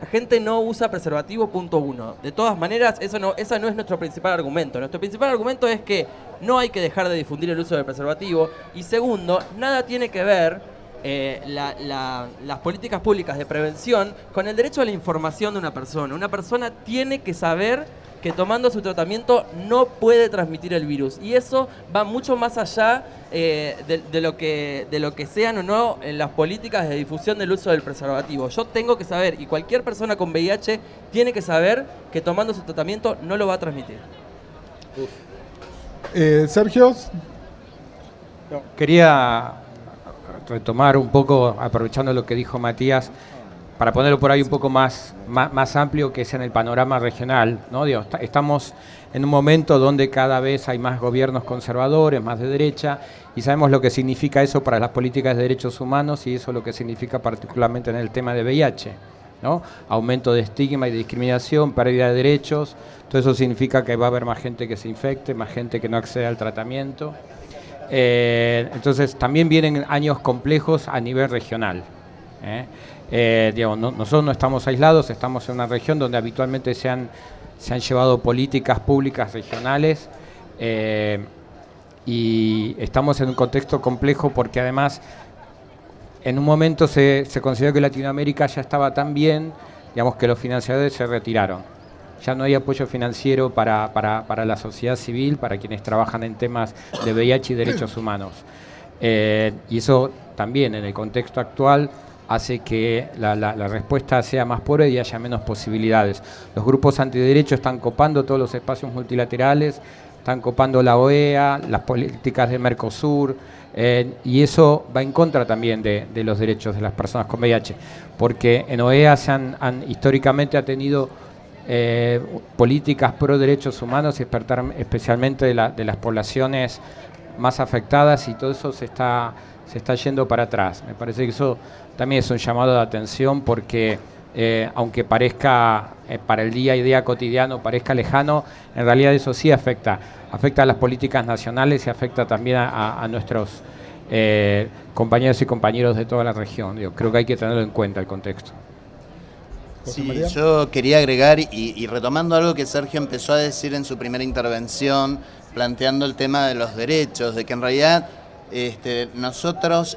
[0.00, 2.14] La gente no usa preservativo, punto uno.
[2.22, 4.78] De todas maneras, eso no, ese no es nuestro principal argumento.
[4.78, 6.06] Nuestro principal argumento es que
[6.40, 8.48] no hay que dejar de difundir el uso del preservativo.
[8.74, 10.60] Y segundo, nada tiene que ver
[11.02, 16.14] eh, las políticas públicas de prevención con el derecho a la información de una persona.
[16.14, 17.86] Una persona tiene que saber
[18.22, 21.18] que tomando su tratamiento no puede transmitir el virus.
[21.22, 25.62] Y eso va mucho más allá eh, de, lo que, de lo que sean o
[25.62, 28.48] no en las políticas de difusión del uso del preservativo.
[28.48, 30.80] Yo tengo que saber, y cualquier persona con VIH
[31.12, 33.98] tiene que saber que tomando su tratamiento no lo va a transmitir.
[36.14, 36.94] Eh, Sergio.
[38.76, 39.52] Quería
[40.48, 43.10] retomar un poco, aprovechando lo que dijo Matías,
[43.78, 47.60] para ponerlo por ahí un poco más, más, amplio, que es en el panorama regional.
[47.70, 47.86] ¿no?
[47.86, 48.74] estamos
[49.14, 52.98] en un momento donde cada vez hay más gobiernos conservadores, más de derecha,
[53.36, 56.64] y sabemos lo que significa eso para las políticas de derechos humanos y eso lo
[56.64, 58.92] que significa particularmente en el tema de VIH.
[59.42, 59.62] ¿no?
[59.88, 62.74] Aumento de estigma y discriminación, pérdida de derechos.
[63.08, 65.88] Todo eso significa que va a haber más gente que se infecte, más gente que
[65.88, 67.14] no accede al tratamiento.
[67.90, 71.84] Eh, entonces también vienen años complejos a nivel regional.
[72.42, 72.66] ¿eh?
[73.10, 77.08] Eh, digamos, no- nosotros no estamos aislados, estamos en una región donde habitualmente se han,
[77.58, 80.08] se han llevado políticas públicas regionales
[80.58, 81.24] eh,
[82.06, 85.00] y estamos en un contexto complejo porque además
[86.24, 89.52] en un momento se, se consideró que Latinoamérica ya estaba tan bien,
[89.94, 91.62] digamos que los financiadores se retiraron.
[92.24, 96.34] Ya no hay apoyo financiero para, para- para la sociedad civil, para quienes trabajan en
[96.34, 98.32] temas de VIH y derechos humanos.
[99.00, 101.88] Eh, y eso también en el contexto actual
[102.28, 103.34] hace que la,
[103.68, 106.22] respuesta sea más pobre y haya menos posibilidades.
[106.54, 109.80] Los grupos antiderechos están copando todos los espacios multilaterales,
[110.18, 113.34] están copando la OEA, las políticas de Mercosur,
[113.74, 117.74] eh, y eso va en contra también de, los derechos de las personas con VIH,
[118.18, 121.08] porque en OEA se han, históricamente ha tenido
[121.66, 122.20] eh,
[122.56, 124.26] políticas pro derechos humanos y
[124.78, 126.80] especialmente de, de las poblaciones
[127.38, 129.32] más afectadas y todo eso se está,
[129.66, 130.82] se está yendo para atrás.
[130.86, 131.56] Me parece que eso
[131.98, 133.98] también es un llamado de atención porque
[134.34, 139.34] eh, aunque parezca eh, para el día y día cotidiano, parezca lejano, en realidad eso
[139.34, 139.98] sí afecta.
[140.30, 143.62] Afecta a las políticas nacionales y afecta también a, a- a nuestros
[144.10, 146.76] eh, compañeros y compañeros de toda la región.
[146.76, 148.52] Digo, creo que hay que tenerlo en cuenta el contexto.
[149.84, 153.96] Sí, yo quería agregar, y, y retomando algo que Sergio empezó a decir en su
[153.96, 155.18] primera intervención,
[155.54, 158.06] planteando el tema de los derechos, de que en realidad
[158.52, 159.96] este, nosotros,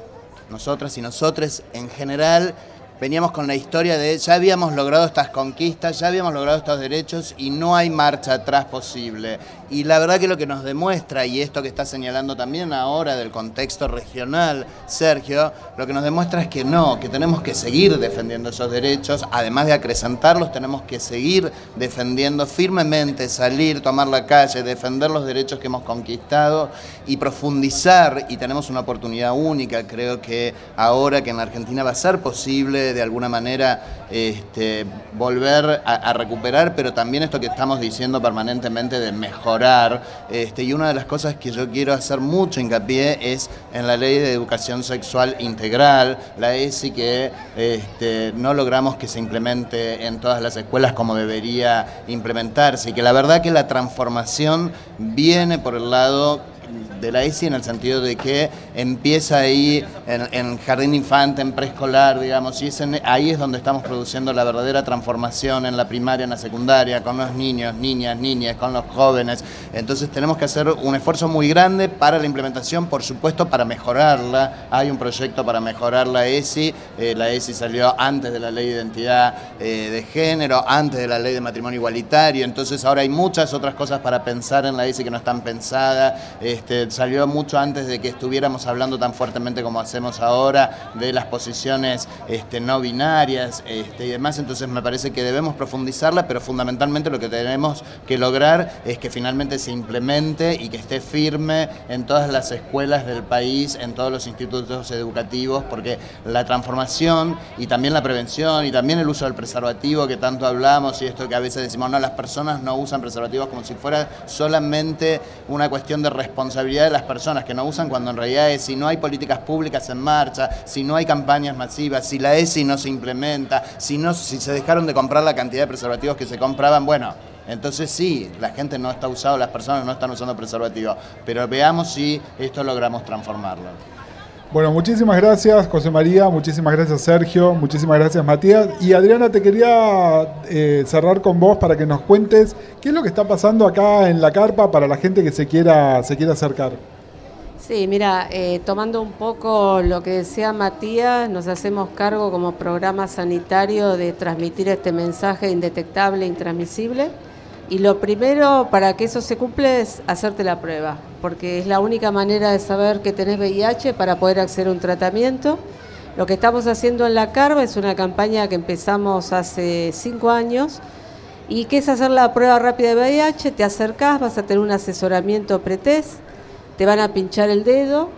[0.52, 2.54] nosotras y nosotres en general,
[3.02, 7.34] veníamos con la historia de ya habíamos logrado estas conquistas, ya habíamos logrado estos derechos
[7.36, 9.40] y no hay marcha atrás posible.
[9.70, 13.16] Y la verdad que lo que nos demuestra, y esto que está señalando también ahora
[13.16, 17.98] del contexto regional, Sergio, lo que nos demuestra es que no, que tenemos que seguir
[17.98, 24.62] defendiendo esos derechos, además de acrecentarlos, tenemos que seguir defendiendo firmemente, salir, tomar la calle,
[24.62, 26.70] defender los derechos que hemos conquistado
[27.06, 31.90] y profundizar, y tenemos una oportunidad única, creo que ahora que en la Argentina va
[31.90, 37.80] a ser posible de alguna manera este, volver a, recuperar, pero también esto que estamos
[37.80, 40.02] diciendo permanentemente de mejorar.
[40.30, 43.96] Este, y una de las cosas que yo quiero hacer mucho hincapié es en la
[43.96, 50.20] ley de educación sexual integral, la ESI, que este, no logramos que se implemente en
[50.20, 52.90] todas las escuelas como debería implementarse.
[52.90, 56.51] Y que la verdad que la transformación viene por el lado
[57.00, 62.20] de la ESI en el sentido de que empieza ahí en, jardín infante, en preescolar,
[62.20, 62.70] digamos, y
[63.04, 67.16] ahí es donde estamos produciendo la verdadera transformación en la primaria, en la secundaria, con
[67.16, 69.44] los niños, niñas, niñas, con los jóvenes.
[69.72, 74.66] Entonces tenemos que hacer un esfuerzo muy grande para la implementación, por supuesto, para mejorarla.
[74.70, 76.72] Hay un proyecto para mejorar la ESI.
[76.98, 81.08] Eh, la ESI salió antes de la ley de identidad eh, de género, antes de
[81.08, 82.44] la ley de matrimonio igualitario.
[82.44, 86.14] Entonces ahora hay muchas otras cosas para pensar en la ESI que no están pensadas.
[86.62, 91.24] Este, salió mucho antes de que estuviéramos hablando tan fuertemente como hacemos ahora de las
[91.24, 94.38] posiciones este, no binarias este, y demás.
[94.38, 99.10] Entonces me parece que debemos profundizarla, pero fundamentalmente lo que tenemos que lograr es que
[99.10, 104.12] finalmente se implemente y que esté firme en todas las escuelas del país, en todos
[104.12, 109.34] los institutos educativos, porque la transformación y también la prevención y también el uso del
[109.34, 113.00] preservativo que tanto hablamos y esto que a veces decimos, no, las personas no usan
[113.00, 117.88] preservativos como si fuera solamente una cuestión de responsabilidad de las personas que no usan
[117.88, 121.56] cuando en realidad es si no hay políticas públicas en marcha, si no hay campañas
[121.56, 125.34] masivas, si la ESI no se implementa, si, no, si se dejaron de comprar la
[125.34, 127.14] cantidad de preservativos que se compraban, bueno,
[127.46, 131.92] entonces sí, la gente no está usando, las personas no están usando preservativos, pero veamos
[131.92, 133.70] si esto logramos transformarlo.
[134.52, 138.68] Bueno, muchísimas gracias José María, muchísimas gracias Sergio, muchísimas gracias Matías.
[138.82, 143.00] Y Adriana, te quería eh, cerrar con vos para que nos cuentes qué es lo
[143.02, 146.34] que está pasando acá en la carpa para la gente que se quiera, se quiera
[146.34, 146.72] acercar.
[147.58, 153.08] Sí, mira, eh, tomando un poco lo que decía Matías, nos hacemos cargo como programa
[153.08, 157.08] sanitario de transmitir este mensaje indetectable, intransmisible.
[157.68, 161.80] Y lo primero para que eso se cumpla es hacerte la prueba, porque es la
[161.80, 165.58] única manera de saber que tenés VIH para poder acceder a un tratamiento.
[166.16, 170.80] Lo que estamos haciendo en la CARVA es una campaña que empezamos hace cinco años
[171.48, 174.70] y que es hacer la prueba rápida de VIH, te acercás, vas a tener un
[174.70, 176.14] asesoramiento pretest,
[176.76, 178.10] te van a pinchar el dedo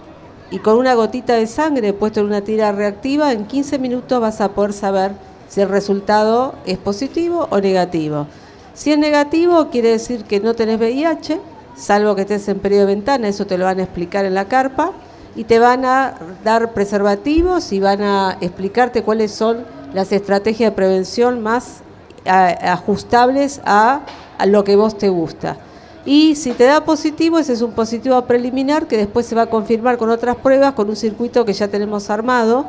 [0.50, 4.40] y con una gotita de sangre puesto en una tira reactiva, en 15 minutos vas
[4.40, 5.12] a poder saber
[5.48, 8.26] si el resultado es positivo o negativo.
[8.74, 11.40] Si es negativo, quiere decir que no tenés VIH,
[11.76, 14.46] salvo que estés en periodo de ventana, eso te lo van a explicar en la
[14.46, 14.92] carpa,
[15.36, 16.14] y te van a
[16.44, 21.82] dar preservativos y van a explicarte cuáles son las estrategias de prevención más
[22.24, 24.00] ajustables a,
[24.38, 25.56] a lo que vos te gusta.
[26.06, 29.46] Y si te da positivo, ese es un positivo preliminar que después se va a
[29.46, 32.66] confirmar con otras pruebas, con un circuito que ya tenemos armado.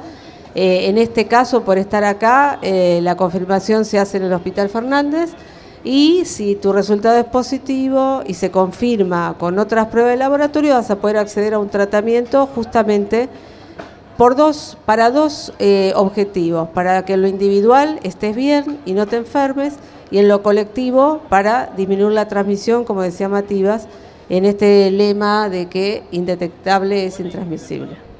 [0.55, 4.69] Eh, en este caso, por estar acá, eh, la confirmación se hace en el Hospital
[4.69, 5.31] Fernández.
[5.85, 10.89] Y si tu resultado es positivo y se confirma con otras pruebas de laboratorio, vas
[10.89, 13.29] a poder acceder a un tratamiento justamente
[14.17, 19.05] por dos, para dos eh, objetivos, para que en lo individual estés bien y no
[19.05, 19.75] te enfermes,
[20.09, 23.87] y en lo colectivo para disminuir la transmisión, como decía Matías,
[24.27, 28.14] en este lema de que indetectable es intransmisible.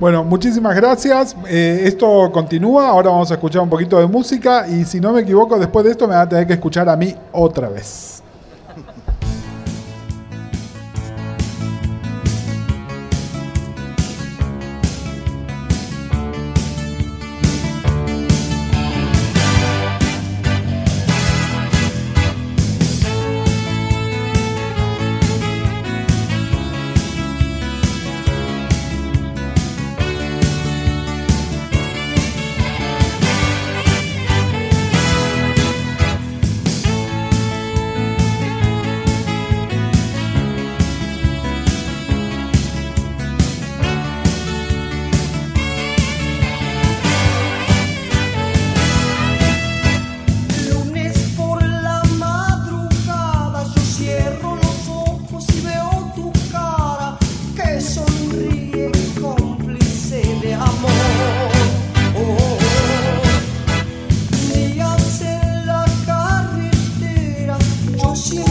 [0.00, 1.36] Bueno, muchísimas gracias.
[1.46, 2.88] Eh, esto continúa.
[2.88, 4.66] Ahora vamos a escuchar un poquito de música.
[4.66, 6.96] Y si no me equivoco, después de esto me va a tener que escuchar a
[6.96, 8.19] mí otra vez.
[68.12, 68.49] Yo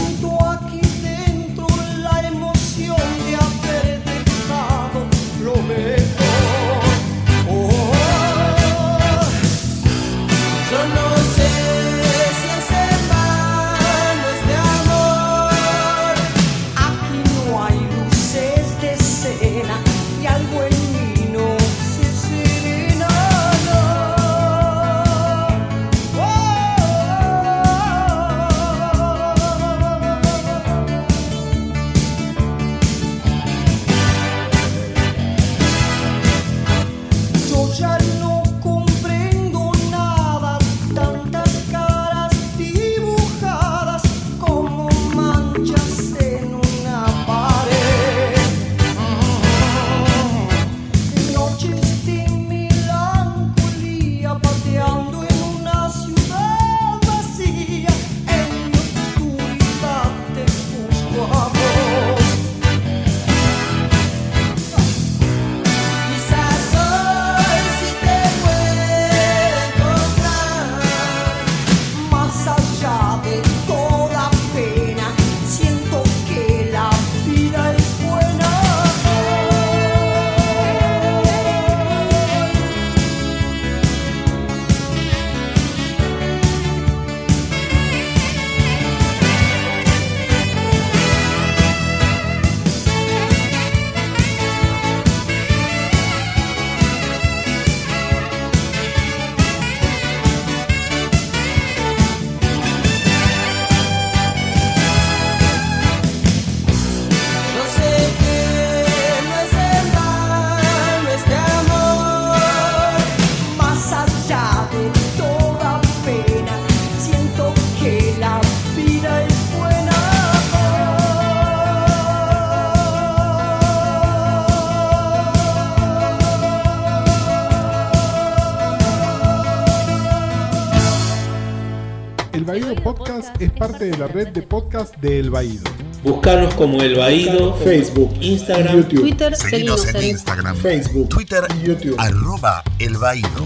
[134.00, 135.62] la red de podcast de El Baído.
[136.02, 139.00] Buscarnos como El Baído, Facebook, Instagram, YouTube.
[139.00, 141.96] Twitter, Seguinos seguinos en en Instagram, Facebook, Twitter, y YouTube.
[141.98, 143.44] arroba El Baído.